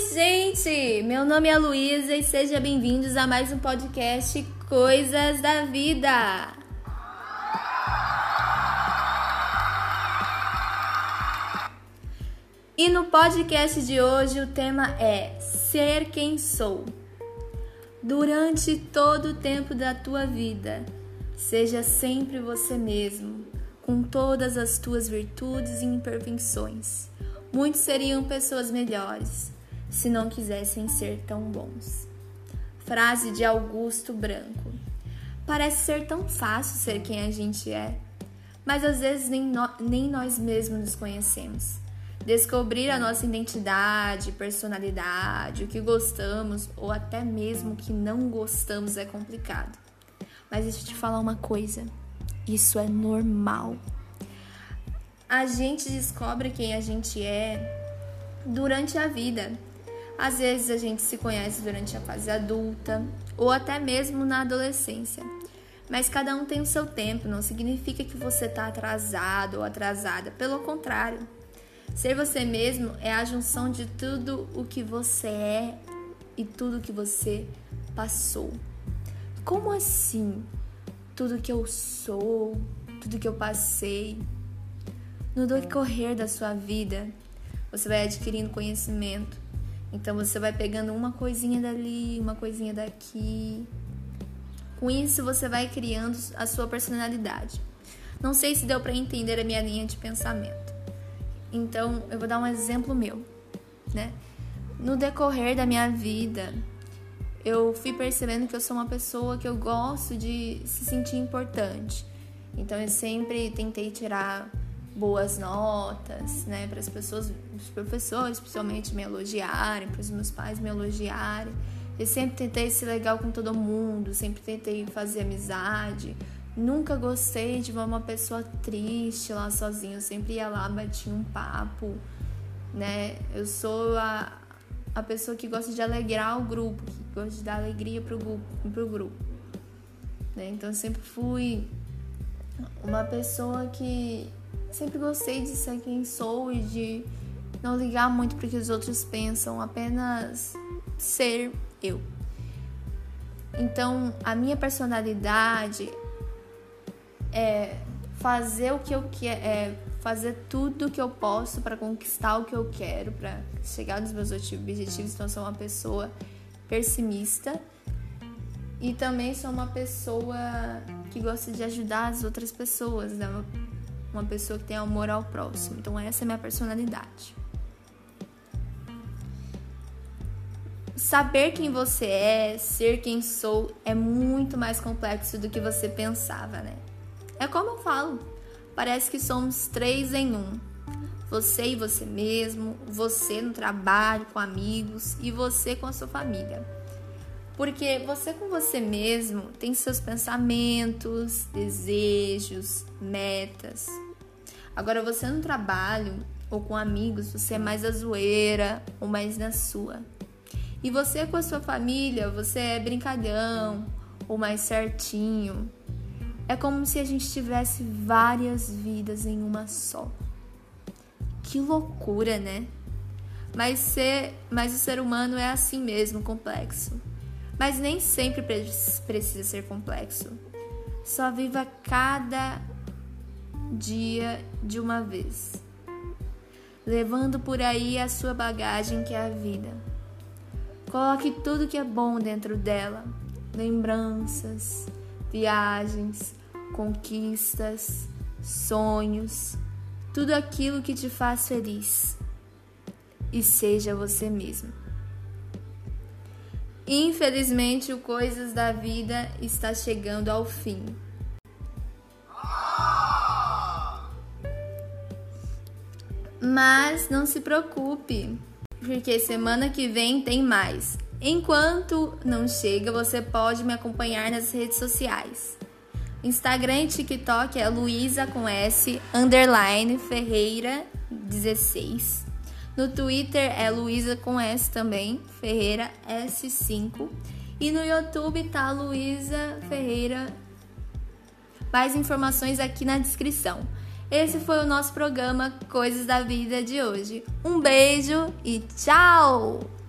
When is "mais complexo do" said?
184.58-185.48